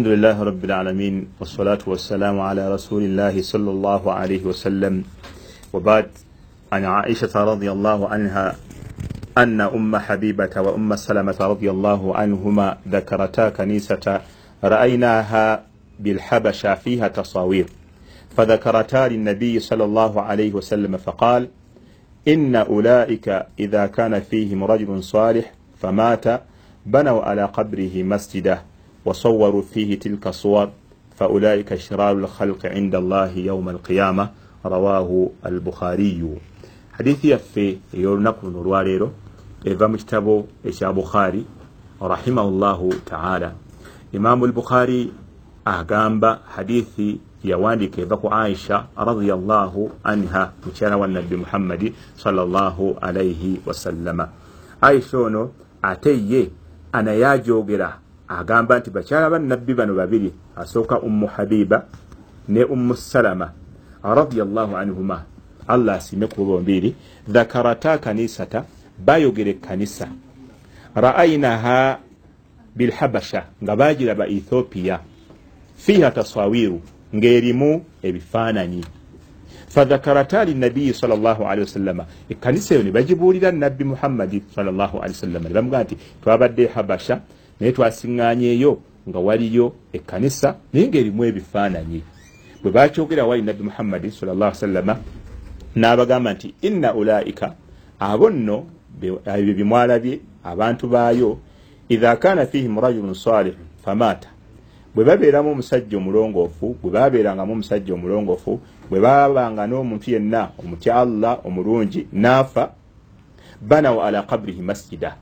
الحمد 0.00 0.14
لله 0.14 0.42
رب 0.42 0.64
العالمين 0.64 1.28
والصلاة 1.40 1.78
والسلام 1.86 2.40
على 2.40 2.74
رسول 2.74 3.02
الله 3.02 3.42
صلى 3.42 3.70
الله 3.70 4.12
عليه 4.12 4.44
وسلم 4.44 5.04
وبعد 5.72 6.06
عن 6.72 6.84
عائشة 6.84 7.34
رضي 7.44 7.72
الله 7.72 8.08
عنها 8.08 8.56
أن 9.38 9.60
أم 9.60 9.96
حبيبة 9.96 10.50
وأم 10.56 10.96
سلمة 10.96 11.36
رضي 11.40 11.70
الله 11.70 12.16
عنهما 12.16 12.78
ذكرتا 12.88 13.48
كنيسة 13.48 14.20
رأيناها 14.64 15.62
بالحبشة 16.00 16.74
فيها 16.74 17.08
تصاوير 17.08 17.66
فذكرتا 18.36 19.08
للنبي 19.08 19.60
صلى 19.60 19.84
الله 19.84 20.22
عليه 20.22 20.52
وسلم 20.52 20.96
فقال 20.96 21.48
إن 22.28 22.56
أولئك 22.56 23.46
إذا 23.58 23.86
كان 23.86 24.20
فيهم 24.20 24.64
رجل 24.64 25.02
صالح 25.02 25.52
فمات 25.82 26.42
بنوا 26.86 27.22
على 27.22 27.44
قبره 27.44 28.02
مسجده 28.02 28.62
وصوروا 29.05 29.61
فيه 29.61 29.99
تلك 29.99 30.27
الصور 30.27 30.69
فأولئك 31.15 31.75
شرار 31.75 32.11
الخلق 32.17 32.65
عند 32.65 32.95
الله 32.95 33.37
يوم 33.37 33.69
القيامة 33.69 34.29
رواه 34.65 35.29
البخاري 35.45 36.37
حديث 36.93 37.25
يفي 37.25 37.77
يولنكو 37.93 38.49
نرواليرو 38.49 39.09
إذا 39.67 39.87
مجتبو 39.87 40.43
إشا 40.65 40.91
بخاري 40.91 41.45
رحمه 42.01 42.41
الله 42.41 42.89
تعالى 43.05 43.53
إمام 44.15 44.43
البخاري 44.43 45.11
أهقام 45.67 46.37
حديثي 46.55 47.19
yawandika 47.43 48.01
eva 48.01 48.17
ku 48.17 48.31
aisha 48.31 48.87
radiallahu 48.95 49.91
anha 50.03 50.51
mukyala 50.65 50.97
wa 50.97 51.07
nabbi 51.07 51.35
muhammadi 51.35 51.93
salllahu 52.15 52.95
alaihi 53.01 53.59
wasallama 53.65 54.29
aisha 54.81 55.17
ono 55.17 55.51
ate 55.81 56.15
ye 56.15 56.51
anayajogera 56.91 57.99
agamba 58.28 58.78
nti 58.78 58.90
bakyala 58.90 59.30
bannabbi 59.30 59.74
bano 59.74 59.94
babiri 59.94 60.32
asooka 60.56 61.00
ummu 61.00 61.26
habiba 61.26 61.86
ne 62.48 62.64
ummu 62.64 62.96
salama 62.96 63.52
radiallahu 64.02 64.76
anhuma 64.76 65.24
allah 65.68 65.96
asiime 65.96 66.26
ku 66.26 66.44
bombiri 66.44 66.94
dhakarata 67.28 67.98
kanisata 67.98 68.64
bayogera 68.98 69.50
ekkanisa. 69.50 70.08
Ra'ayinaha 70.96 71.98
bilhabasha 72.74 73.46
nga 73.62 73.76
bagiraba 73.76 74.26
ethiopia. 74.26 75.00
Fiha 75.78 76.10
tasawiru 76.10 76.82
ng'erimu 77.14 78.02
ebifaananyi. 78.02 78.82
Fadhakarata 79.68 80.44
linabiyi 80.44 80.96
wasallama 80.96 82.06
ekkanisa 82.30 82.74
eyo 82.74 82.82
ne 82.82 82.90
bagibuulira 82.90 83.52
nabbi 83.52 83.84
muhammadi 83.84 84.42
wasallama 84.56 85.48
ne 85.48 85.54
bamugamba 85.54 85.84
nti 85.84 85.96
twabadde 86.22 86.66
habasha 86.66 87.20
naye 87.60 87.72
twasiŋŋaanyeeyo 87.72 88.78
nga 89.08 89.18
waliyo 89.18 89.72
ekkanisa 89.92 90.56
naye 90.72 90.88
ng'erimu 90.88 91.24
ebifaananyi. 91.24 92.02
Bwe 92.62 92.70
bakyogera 92.70 93.24
wali 93.24 93.42
nabbi 93.42 93.62
muhammadi 93.62 94.10
sallama 94.10 94.96
n'abagamba 95.76 96.32
nti 96.32 96.54
inna 96.62 96.94
ulaika 96.94 97.54
abo 98.00 98.30
nno 98.30 98.66
ebyo 99.02 99.54
bimwalabye 99.54 100.20
abantu 100.44 100.88
baayo 100.88 101.38
idha 101.88 102.16
kana 102.16 102.46
fihim 102.46 102.78
rajulun 102.80 103.14
salihun 103.14 103.66
famaata. 103.84 104.28
Bwe 104.94 105.04
babeeramu 105.04 105.50
omusajja 105.52 105.96
omulongoofu 105.98 106.76
bwe 106.82 106.90
babeerangamu 106.90 107.52
omusajja 107.52 107.94
omulongoofu 107.94 108.60
bwe 108.90 109.00
babanga 109.00 109.66
n'omuntu 109.66 110.10
yenna 110.10 110.50
omutya 110.58 110.96
allah 110.96 111.38
omulungi 111.46 112.06
naafa 112.12 112.72
banawo 113.60 114.02
ala 114.02 114.22
qabrihi 114.22 114.62
masjida 114.62 115.16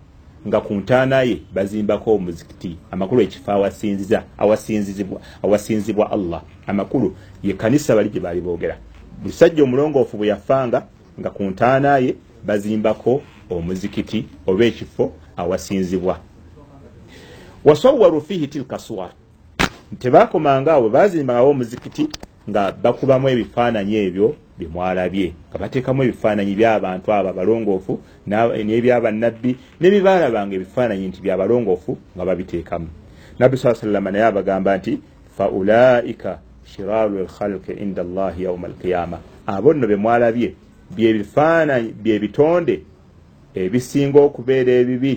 nga 0.46 0.60
ku 0.60 0.74
ntaana 0.74 1.22
ye 1.22 1.42
bazimbako 1.54 2.14
omuzikiti 2.14 2.76
amakulu 2.90 3.22
ekifo 3.22 3.52
awasinziza 3.52 4.22
awasinzizibwa 4.38 5.20
awasinzibwa 5.42 6.10
allah. 6.10 6.42
Amakulu 6.66 7.16
ye 7.42 7.52
kanisa 7.52 7.96
bali 7.96 8.08
gye 8.08 8.20
baali 8.20 8.40
boogera. 8.40 8.76
Musajja 9.24 9.62
omulongoofu 9.62 10.16
bwe 10.16 10.28
yafanga 10.28 10.86
nga 11.20 11.30
ku 11.30 11.42
ntaana 11.42 11.98
ye 11.98 12.14
bazimbako 12.44 13.22
omuzikiti 13.50 14.26
oba 14.46 14.64
ekifo 14.64 15.12
awasinzibwa. 15.36 16.18
Wasawaru 17.64 18.20
fihi 18.20 18.46
tilka 18.46 18.78
suwar. 18.78 19.10
Tebakomanga 19.98 20.72
awo 20.72 20.88
bazimbawo 20.88 21.50
omuzikiti 21.50 22.08
nga 22.50 22.72
bakubamu 22.72 23.28
ebifaananyi 23.28 23.96
ebyo 23.96 24.34
byemwalabye 24.58 25.32
nga 25.50 25.58
bateekamu 25.58 26.02
ebifaananyi 26.02 26.54
byabantu 26.54 27.12
abo 27.12 27.28
abalongoofu 27.28 27.94
n'ebyabannabbi 28.26 29.50
nebibaalabanga 29.80 30.54
ebifaananyi 30.56 31.06
nti 31.08 31.20
byabalongoofu 31.24 31.92
nga 32.14 32.24
babiteekamu. 32.24 32.88
Nabbi 33.38 33.56
saa 33.56 33.74
sallama 33.74 34.10
naye 34.10 34.24
abagamba 34.24 34.76
nti 34.76 35.00
faulaika 35.36 36.38
shiraru 36.64 37.22
lkhalqi 37.24 37.72
inda 37.72 38.02
allahi 38.02 38.42
yauma 38.44 38.66
alqiyama 38.66 39.18
abo 39.46 39.74
nno 39.74 39.86
bemwalabye 39.86 40.54
byebifaananyi 40.96 41.92
byebitonde 42.02 42.74
ebisinga 43.54 44.18
okubeera 44.26 44.72
ebibi 44.82 45.14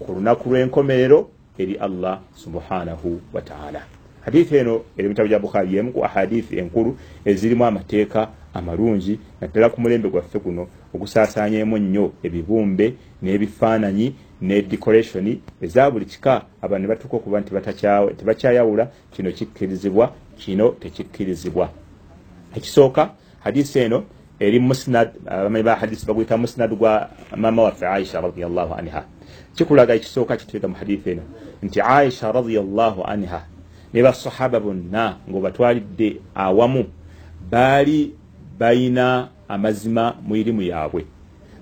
ku 0.00 0.08
lunaku 0.14 0.44
lw'enkomerero 0.50 1.18
eri 1.60 1.74
allah 1.86 2.20
subhanahu 2.42 3.20
wataala 3.34 3.99
hadithi 4.24 4.56
eno 4.56 4.82
eri 4.96 5.08
mutabu 5.08 5.28
gya 5.28 5.38
bukhari 5.38 5.74
yemu 5.76 5.92
ku 5.92 6.04
ahadithi 6.04 6.58
enkulu 6.58 6.96
ezirimu 7.24 7.64
amateeka 7.64 8.28
amalungi 8.54 9.18
naddala 9.40 9.68
ku 9.68 9.80
mulembe 9.80 10.08
gwaffe 10.08 10.38
guno 10.38 10.66
ogusaasaanyemu 10.94 11.78
nnyo 11.78 12.12
ebibumbe 12.22 12.94
n'ebifaananyi 13.22 14.14
ne 14.40 14.62
decoration 14.62 15.38
eza 15.62 15.90
buli 15.90 16.04
kika 16.04 16.42
abantu 16.62 16.82
ne 16.82 16.88
batuuka 16.88 17.16
okuba 17.16 17.40
nti 17.40 17.50
tebakyayawula 18.16 18.88
kino 19.12 19.32
kikkirizibwa 19.32 20.12
kino 20.38 20.68
tekikkirizibwa. 20.68 21.68
Ekisooka 22.56 23.10
hadisi 23.44 23.78
eno 23.78 24.04
eri 24.40 24.58
musnad 24.58 25.10
abamanyi 25.26 25.64
ba 25.64 25.76
hadisi 25.76 26.06
baguyita 26.06 26.36
musnad 26.36 26.74
gwa 26.74 27.10
mama 27.36 27.62
waffe 27.62 27.86
aisha 27.86 28.20
radiallahu 28.20 28.74
anha. 28.74 29.04
Kikulaga 29.54 29.94
ekisooka 29.94 30.36
kiteeka 30.36 30.68
mu 30.68 30.74
hadithi 30.74 31.10
eno 31.10 31.22
nti 31.62 31.80
aisha 31.80 32.32
radiallahu 32.32 33.04
anha 33.04 33.44
ne 33.94 34.02
basahaba 34.02 34.60
bonna 34.60 35.16
ngaobatwalidde 35.28 36.20
awamu 36.34 36.84
baali 37.50 38.14
balina 38.58 39.28
amazima 39.48 40.14
mu 40.26 40.36
irimu 40.36 40.62
yaabwe. 40.62 41.04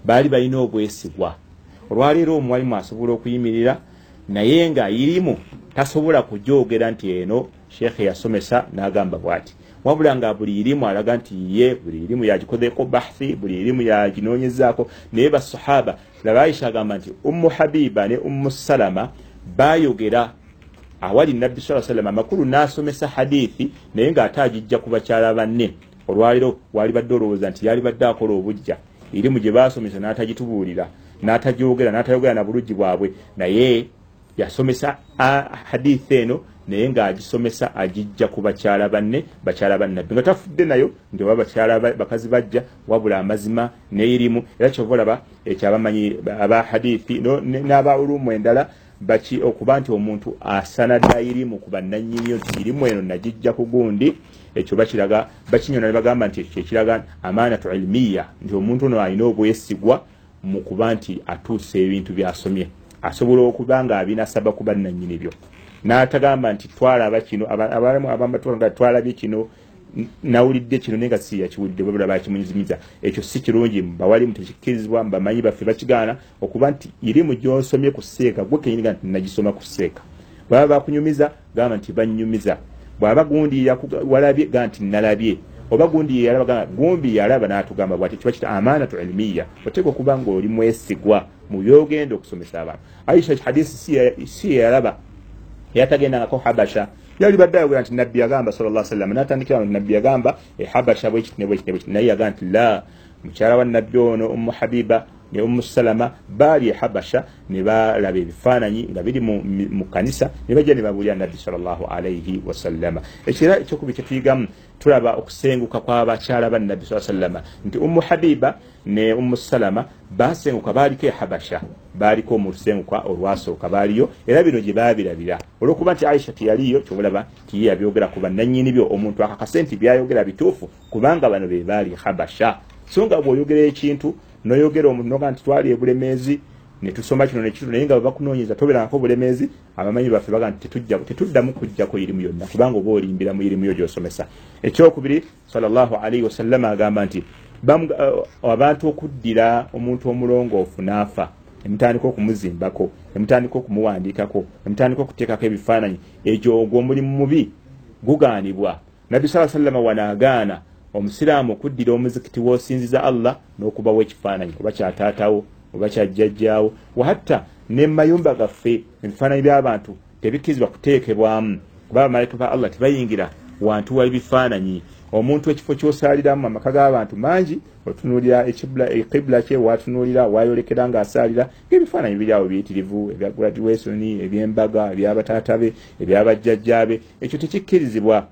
Baali 0.04 0.28
balina 0.28 0.58
obwesigwa. 0.58 1.34
Olwaleero 1.90 2.36
omuwalimu 2.36 2.76
asobola 2.76 3.12
okuyimirira 3.12 3.80
naye 4.28 4.70
nga 4.70 4.90
irimu 4.90 5.36
tasobola 5.74 6.22
kujogera 6.22 6.90
nti 6.90 7.10
eno 7.10 7.48
sheekhe 7.68 8.04
yasomesa 8.04 8.66
n'agamba 8.74 9.18
bw'ati. 9.18 9.54
Wabula 9.84 10.16
nga 10.16 10.34
buli 10.34 10.60
irimu 10.60 10.88
alaga 10.88 11.16
nti 11.16 11.34
ye 11.60 11.74
buli 11.74 12.04
irimu 12.04 12.24
yagikozeko 12.24 12.84
bahthi 12.84 13.36
buli 13.36 13.60
irimu 13.60 13.82
yaginoonyezaako. 13.82 14.90
Naye 15.12 15.30
basahaba 15.30 15.98
laba 16.24 16.42
aisha 16.42 16.66
agamba 16.66 16.98
nti 16.98 17.12
ummu 17.24 17.48
habiba 17.48 18.08
ne 18.08 18.16
ummu 18.16 18.50
salama 18.50 19.08
bayogera 19.56 20.32
awali 21.00 21.32
nabbi 21.32 21.60
saa 21.60 21.82
sallam 21.82 22.06
amakulu 22.06 22.44
n'asomesa 22.44 23.06
hadithi 23.06 23.70
naye 23.94 24.12
ng'ate 24.12 24.40
agijja 24.40 24.78
ku 24.78 24.90
bakyala 24.90 25.34
banne. 25.34 25.74
Olwaliro 26.08 26.58
wali 26.72 26.92
badde 26.92 27.14
olowooza 27.14 27.50
nti 27.50 27.66
yali 27.66 27.80
badde 27.80 28.06
akola 28.06 28.34
obujja. 28.34 28.76
Irimu 29.12 29.40
gye 29.40 29.52
basomesa 29.52 29.98
n'atagitubuulira 30.00 30.88
n'atagyogera 31.22 31.92
n'atayogera 31.92 32.34
na 32.34 32.44
bulujji 32.44 32.74
bwabwe. 32.74 33.12
Naye 33.36 33.86
yasomesa 34.36 34.96
hadithi 35.70 36.14
eno 36.14 36.40
naye 36.68 36.88
ng'agisomesa 36.90 37.74
agijja 37.74 38.28
ku 38.28 38.40
bakyala 38.40 38.88
banne 38.88 39.24
bakyala 39.44 39.78
bannabbi 39.78 40.14
nga 40.14 40.22
tafudde 40.22 40.64
nayo 40.64 40.90
nti 41.12 41.24
oba 41.24 41.36
bakyala 41.36 41.80
bakazi 41.80 42.28
bajja 42.28 42.62
wabula 42.88 43.18
amazima 43.18 43.70
neirimu 43.92 44.44
era 44.58 44.70
kyova 44.70 44.94
olaba 44.94 45.22
ekyo 45.44 45.68
abamanyi 45.68 46.20
aba 46.40 46.62
hadithi 46.62 47.20
n'abaulumu 47.68 48.32
endala 48.32 48.68
baki 49.00 49.42
okuba 49.42 49.80
nti 49.80 49.92
omuntu 49.92 50.36
asanadda 50.40 51.20
irimu 51.20 51.58
ku 51.58 51.70
bannanyiniyo 51.70 52.36
nti 52.36 52.60
irimu 52.60 52.86
eno 52.86 53.02
nagijja 53.02 53.52
ku 53.52 53.64
gundi 53.64 54.14
ekyo 54.54 54.76
bakiraga 54.76 55.28
bakinyona 55.52 55.86
ne 55.86 55.92
bagamba 55.92 56.28
nti 56.28 56.40
ekyo 56.40 56.62
ekiraga 56.62 57.04
amanatu 57.22 57.70
ilmiya 57.70 58.24
nti 58.42 58.54
omuntu 58.54 58.86
ono 58.86 59.00
alina 59.00 59.24
obwesigwa 59.24 60.02
mu 60.42 60.60
kuba 60.60 60.94
nti 60.94 61.22
atuusa 61.26 61.78
ebintu 61.78 62.12
byasomye. 62.12 62.66
Asobola 63.02 63.42
okuba 63.42 63.84
nga 63.84 63.98
abinasaba 63.98 64.52
ku 64.52 64.64
bannanyini 64.64 65.18
byo. 65.18 65.30
N'atagamba 65.84 66.52
nti 66.52 66.68
twalaba 66.68 67.20
kino 67.20 67.46
abalamu 67.46 68.10
abamatwanga 68.10 68.70
twalabye 68.70 69.12
kino 69.12 69.48
nawulidde 70.22 70.78
kino 70.78 70.96
naye 70.96 71.08
nga 71.08 71.18
si 71.18 71.40
yakiwulidde 71.40 71.82
babula 71.82 72.06
bakimunyizimiza 72.06 72.78
ekyo 73.02 73.22
si 73.22 73.40
kirungi 73.40 73.82
mbawalimu 73.82 74.32
tekikkirizibwa 74.32 75.04
mbamanyi 75.04 75.42
baffe 75.42 75.64
bakigaana 75.64 76.16
okuba 76.40 76.70
nti 76.70 76.90
irimu 77.02 77.34
gyonsomye 77.34 77.90
ku 77.90 78.02
seeka 78.02 78.44
gwe 78.44 78.58
kenyiniga 78.58 78.92
nti 78.92 79.06
nagisoma 79.06 79.52
ku 79.52 79.62
seeka 79.62 80.02
bwaba 80.48 80.66
bakunyumiza 80.66 81.30
gamba 81.54 81.76
nti 81.76 81.92
banyumiza 81.92 82.58
bwaba 83.00 83.24
gundi 83.24 83.70
walabye 84.08 84.46
ga 84.46 84.66
nti 84.66 84.84
nalabye. 84.84 85.38
Oba 85.70 85.86
gundi 85.86 86.24
yalaba 86.24 86.66
gumbi 86.66 87.16
yalaba 87.16 87.46
n'atugamba 87.48 87.96
bwati 87.96 88.16
kiba 88.16 88.32
kita 88.32 88.48
amanatu 88.48 88.96
ilmiya. 89.00 89.46
Oteeka 89.66 89.88
okuba 89.88 90.18
nga 90.18 90.30
oli 90.30 90.48
mwesigwa 90.48 91.26
mu 91.50 91.58
byogenda 91.62 92.14
okusomesa 92.14 92.60
abantu. 92.60 92.80
Aisha 93.06 93.36
hadisi 93.44 93.76
si 94.26 94.56
yalaba. 94.56 94.96
Yatagendangako 95.74 96.38
habasha 96.38 96.88
yali 97.18 97.36
badde 97.36 97.58
ayogera 97.58 97.82
nti 97.82 97.94
nabbi 97.94 98.18
yagamba 98.18 98.52
salla 98.52 98.84
sallam 98.84 99.12
natandikira 99.12 99.64
nabbi 99.64 99.94
yagamba 99.94 100.38
ehabasha 100.58 101.10
bwekiti 101.10 101.34
nebwekiti 101.38 101.66
nebwekiti 101.66 101.90
naye 101.90 102.06
yagaa 102.06 102.30
nti 102.30 102.44
la 102.44 102.82
mukyala 103.24 103.56
wa 103.56 103.64
nabbi 103.64 103.98
ono 103.98 104.28
umu 104.28 104.50
habiba 104.50 105.06
ne 105.32 105.42
umusalama 105.42 106.12
baali 106.28 106.68
ehabasha 106.68 107.24
ne 107.50 107.62
balaba 107.62 108.18
ebifaananyi 108.18 108.88
nga 108.90 109.02
biri 109.02 109.20
mu 109.20 109.84
kanisa 109.90 110.30
ne 110.48 110.54
bajja 110.54 110.74
ne 110.74 110.82
babulira 110.82 111.14
nabbi 111.14 111.36
salaalaihi 111.36 112.42
wasallama 112.46 113.02
ekira 113.26 113.58
ekyokubi 113.60 113.92
kyetuyigamu 113.92 114.46
tulaba 114.78 115.18
okusenguka 115.18 115.80
kw'abakyala 115.80 116.50
ba 116.50 116.58
nabbi 116.58 116.86
saa 116.86 117.00
sallama 117.00 117.42
nti 117.66 117.78
umu 117.78 118.00
habiba 118.00 118.56
ne 118.86 119.12
umusalama 119.12 119.84
basenguka 120.10 120.72
baaliko 120.72 121.06
ehabasha 121.06 121.60
baaliko 121.98 122.34
omusenguka 122.34 122.98
olwasooka 123.00 123.68
baaliyo 123.68 124.08
era 124.26 124.42
bino 124.42 124.60
gye 124.60 124.72
baabirabira. 124.72 125.38
Olwokuba 125.60 125.94
nti 125.94 126.06
aisha 126.06 126.32
tiyaliyo 126.32 126.80
kyobulaba 126.80 127.26
tiye 127.50 127.68
yabyogera 127.68 128.08
ku 128.08 128.20
bannanyini 128.20 128.72
byo 128.72 128.86
omuntu 128.90 129.24
akakase 129.24 129.62
nti 129.62 129.76
byayogera 129.76 130.24
bituufu 130.24 130.68
kubanga 130.90 131.30
bano 131.30 131.46
be 131.48 131.64
baali 131.64 131.94
habasha. 131.94 132.58
So 132.90 133.06
nga 133.06 133.20
bw'oyogera 133.20 133.60
ekintu 133.60 134.14
noyogera 134.44 134.88
omuntu 134.88 135.08
noga 135.08 135.30
nti 135.30 135.44
twali 135.44 135.70
ebulemeezi 135.70 136.40
netusoma 136.82 137.26
kino 137.26 137.42
nekito 137.42 137.66
naye 137.66 137.84
nga 137.86 137.94
webakunoonyeza 137.94 138.54
toberangako 138.54 138.98
bulemeezi 138.98 139.50
abamanyi 139.76 140.10
baffe 140.10 140.32
baga 140.32 140.50
nti 140.50 140.68
tetuddamu 140.68 141.52
kujjako 141.52 141.98
irimu 141.98 142.20
yonna 142.20 142.46
kubanga 142.46 142.78
oba 142.78 142.90
olimbira 142.90 143.34
mu 143.34 143.42
irimu 143.42 143.64
yo 143.64 143.74
gyosomesa. 143.74 144.26
Ekyokubiri 144.62 145.24
salaalii 145.46 146.22
wasallama 146.22 146.70
agamba 146.70 147.04
nti 147.04 147.24
uh, 147.68 148.50
abantu 148.50 148.88
okuddira 148.88 149.66
omuntu 149.72 150.10
omulongoofu 150.10 150.82
naafa 150.82 151.28
emutandika 151.64 152.08
okumuzimbako 152.08 152.90
emutandika 153.16 153.58
okumuwandiikako 153.58 154.44
emutandika 154.66 155.02
okuteekako 155.02 155.46
ebifaananyi. 155.46 155.98
Ekyo 156.24 156.60
ogwo 156.60 156.78
omulimu 156.78 157.08
mubi 157.18 157.50
gugaanibwa. 158.02 158.80
Nabbi 159.10 159.28
saa 159.28 159.48
sallama 159.48 159.80
wanaagaana 159.80 160.60
omusiraamu 160.94 161.52
okuddira 161.52 161.92
omuzikiti 161.92 162.40
wosinziza 162.40 163.04
allah 163.04 163.36
n'okubawo 163.58 164.02
ekifaananyi 164.02 164.54
oba 164.60 164.72
kyataatawo 164.72 165.44
oba 165.74 165.88
kyajjajjaawo 165.88 166.72
wahatta 166.96 167.44
nemayumba 167.70 168.34
gaffe 168.34 168.84
ebifaananyi 169.02 169.42
by'abantu 169.42 169.96
tebikkirizibwa 170.20 170.68
kuteekebwamu. 170.68 171.58
Kuba 171.88 172.00
abamalayika 172.00 172.36
ba 172.36 172.52
allah 172.52 172.70
tebayingira 172.70 173.30
wantu 173.60 173.96
wali 173.96 174.10
bifaananyi 174.10 174.82
omuntu 175.12 175.50
ekifo 175.50 175.74
kyosaaliramu 175.74 176.46
amaka 176.46 176.72
g'abantu 176.72 177.16
mangi 177.16 177.60
otunuulira 177.86 178.46
ekibula 178.46 179.42
kye 179.42 179.56
watunuulira 179.56 180.26
wayolekera 180.26 180.88
ng'asaalira 180.88 181.48
ngaebifaananyi 181.68 182.16
biri 182.16 182.32
awo 182.32 182.44
biyitirivu 182.48 183.10
ebya 183.12 183.30
graduationi 183.30 184.20
ebyembaga 184.24 184.92
ebyabataatabe 184.92 185.68
ebyabajjajjaabe 186.02 187.00
ekyo 187.20 187.38
tekikkirizibwa. 187.38 188.26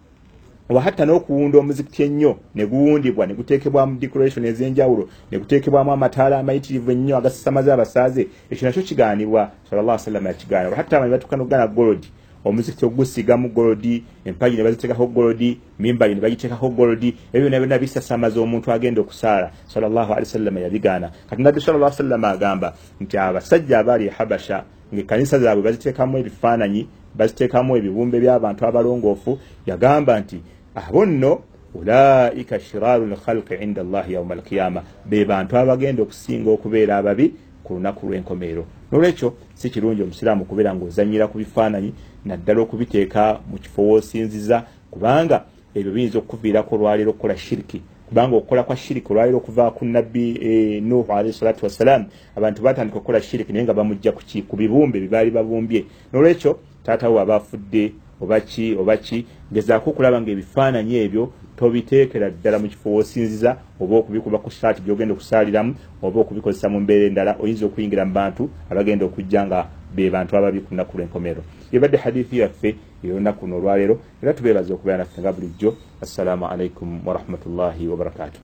Oba 0.69 0.81
hatta 0.81 1.05
n'okuwunda 1.07 1.59
omuzikiti 1.59 2.03
ennyo 2.03 2.37
ne 2.55 2.67
guwundibwa 2.67 3.27
ne 3.27 3.35
guteekebwamu 3.35 3.99
decoration 3.99 4.45
ez'enjawulo 4.45 5.09
ne 5.31 5.39
guteekebwamu 5.39 5.93
amataala 5.93 6.39
amayitirivu 6.39 6.91
ennyo 6.91 7.17
agasasamaza 7.17 7.75
abasaaze 7.75 8.27
ekyo 8.51 8.69
nakyo 8.69 8.83
kigaanibwa 8.83 9.51
salla 9.71 9.99
salama 9.99 10.29
yakigaana 10.29 10.69
oba 10.69 10.77
hatta 10.77 10.97
amanyi 10.97 11.13
batuuka 11.13 11.37
nogana 11.37 11.67
golodi 11.67 12.09
omuzikiti 12.45 12.85
ogusigamu 12.85 13.49
golodi 13.49 14.05
empagi 14.25 14.57
ne 14.57 14.63
baziteekako 14.63 15.07
golodi 15.07 15.59
mimbali 15.79 16.15
ne 16.15 16.21
bagiteekako 16.21 16.69
golodi 16.69 17.15
ebyo 17.33 17.51
byona 17.51 17.59
byona 17.59 17.79
bisasamaza 17.79 18.41
omuntu 18.41 18.73
agenda 18.73 19.01
okusaala. 19.01 19.51
Salllahalisalama 19.67 20.61
yabigaana. 20.61 21.11
Kati 21.31 21.43
nabbi 21.43 21.61
salla 21.61 21.93
salama 21.93 22.29
agamba 22.29 22.75
nti 23.01 23.19
abasajja 23.19 23.79
abaali 23.79 24.07
ehabasha 24.07 24.65
ngaekanisa 24.95 25.39
zaabwe 25.39 25.63
baziteekamu 25.63 26.19
ebifaananyi 26.19 26.87
baziteekamu 27.15 27.77
ebibumbe 27.77 28.21
by'abantu 28.21 28.67
abalongoofu 28.67 29.39
yagamba 29.67 30.21
nti 30.21 30.39
abo 30.75 31.07
nno 31.07 31.41
ulaika 31.75 32.61
shiraru 32.61 33.07
lkhalqi 33.07 33.55
inda 33.55 33.81
allahi 33.83 34.13
yauma 34.13 34.35
alqiyama 34.35 34.83
be 35.05 35.25
bantu 35.25 35.57
abagenda 35.57 36.03
okusinga 36.03 36.51
okubeera 36.51 36.97
ababi 36.97 37.35
ku 37.65 37.75
lunaku 37.75 38.07
lw'enkomeero 38.07 38.65
nolwekyo 38.93 39.35
si 39.55 39.71
kirungi 39.71 40.03
omusiraamu 40.03 40.43
okubeera 40.43 40.75
ngaozanyira 40.75 41.29
ku 41.29 41.39
bifaananyi 41.39 41.93
naddala 42.25 42.61
okubiteeka 42.61 43.41
mu 43.51 43.59
kifo 43.59 43.83
woosinziza 43.83 44.65
kubanga 44.91 45.45
ebyo 45.75 45.93
biyinza 45.93 46.19
okukuviirako 46.19 46.75
olwaleero 46.75 47.11
okukola 47.11 47.37
shiriki. 47.37 47.83
Kubanga 48.09 48.37
okukola 48.37 48.63
kwa 48.63 48.77
shiriki 48.77 49.13
olwaleero 49.13 49.39
okuva 49.39 49.71
ku 49.71 49.85
nabbi 49.85 50.39
e, 50.43 50.81
nuhu 50.81 51.13
alaihi 51.13 51.33
salatu 51.33 51.65
wassalam 51.65 52.05
abantu 52.37 52.63
batandika 52.63 52.99
okukola 52.99 53.23
shiriki 53.23 53.53
naye 53.53 53.65
nga 53.65 53.75
bamujja 53.75 54.13
ku 54.49 54.57
bibumbe 54.57 55.01
byebaali 55.01 55.31
babumbye. 55.31 55.85
Nolwekyo 56.13 56.59
taatawo 56.85 57.21
aba 57.21 57.37
afudde 57.37 57.93
obaki 58.21 58.77
obaki 58.81 59.27
gezaako 59.53 59.91
okulaba 59.91 60.21
nga 60.21 60.31
ebifaananyi 60.31 60.97
ebyo 61.05 61.33
tobiteekera 61.57 62.31
ddala 62.31 62.59
mu 62.59 62.69
kifo 62.69 62.91
wosinziza 62.91 63.57
oba 63.81 63.97
okubikuba 63.97 64.39
ku 64.39 64.51
saati 64.51 64.83
gyogenda 64.83 65.15
okusaaliramu 65.15 65.75
oba 66.03 66.21
okubikozesa 66.21 66.69
mu 66.69 66.81
mbeera 66.81 67.07
endala 67.07 67.37
oyinza 67.43 67.67
okuyingira 67.67 68.05
mu 68.05 68.13
bantu 68.13 68.43
abagenda 68.71 69.05
okujja 69.07 69.47
nga 69.47 69.59
be 69.95 70.11
bantu 70.11 70.37
ababi 70.37 70.61
ku 70.61 70.71
lunaku 70.71 70.99
lw'enkomero 70.99 71.43
ebadde 71.73 71.97
hadithi 71.97 72.39
yaffe 72.39 72.77
eyolunaku 73.05 73.47
no 73.47 73.57
olwaleero 73.57 73.95
era 74.23 74.35
tubeebaza 74.37 74.75
okubeera 74.75 74.99
naffe 74.99 75.21
nga 75.21 75.33
bulijjo. 75.33 75.77
Assalamu 76.01 76.45
alaikum 76.47 76.89
warahmatullahi 77.07 77.89
wabarakatuh 77.89 78.35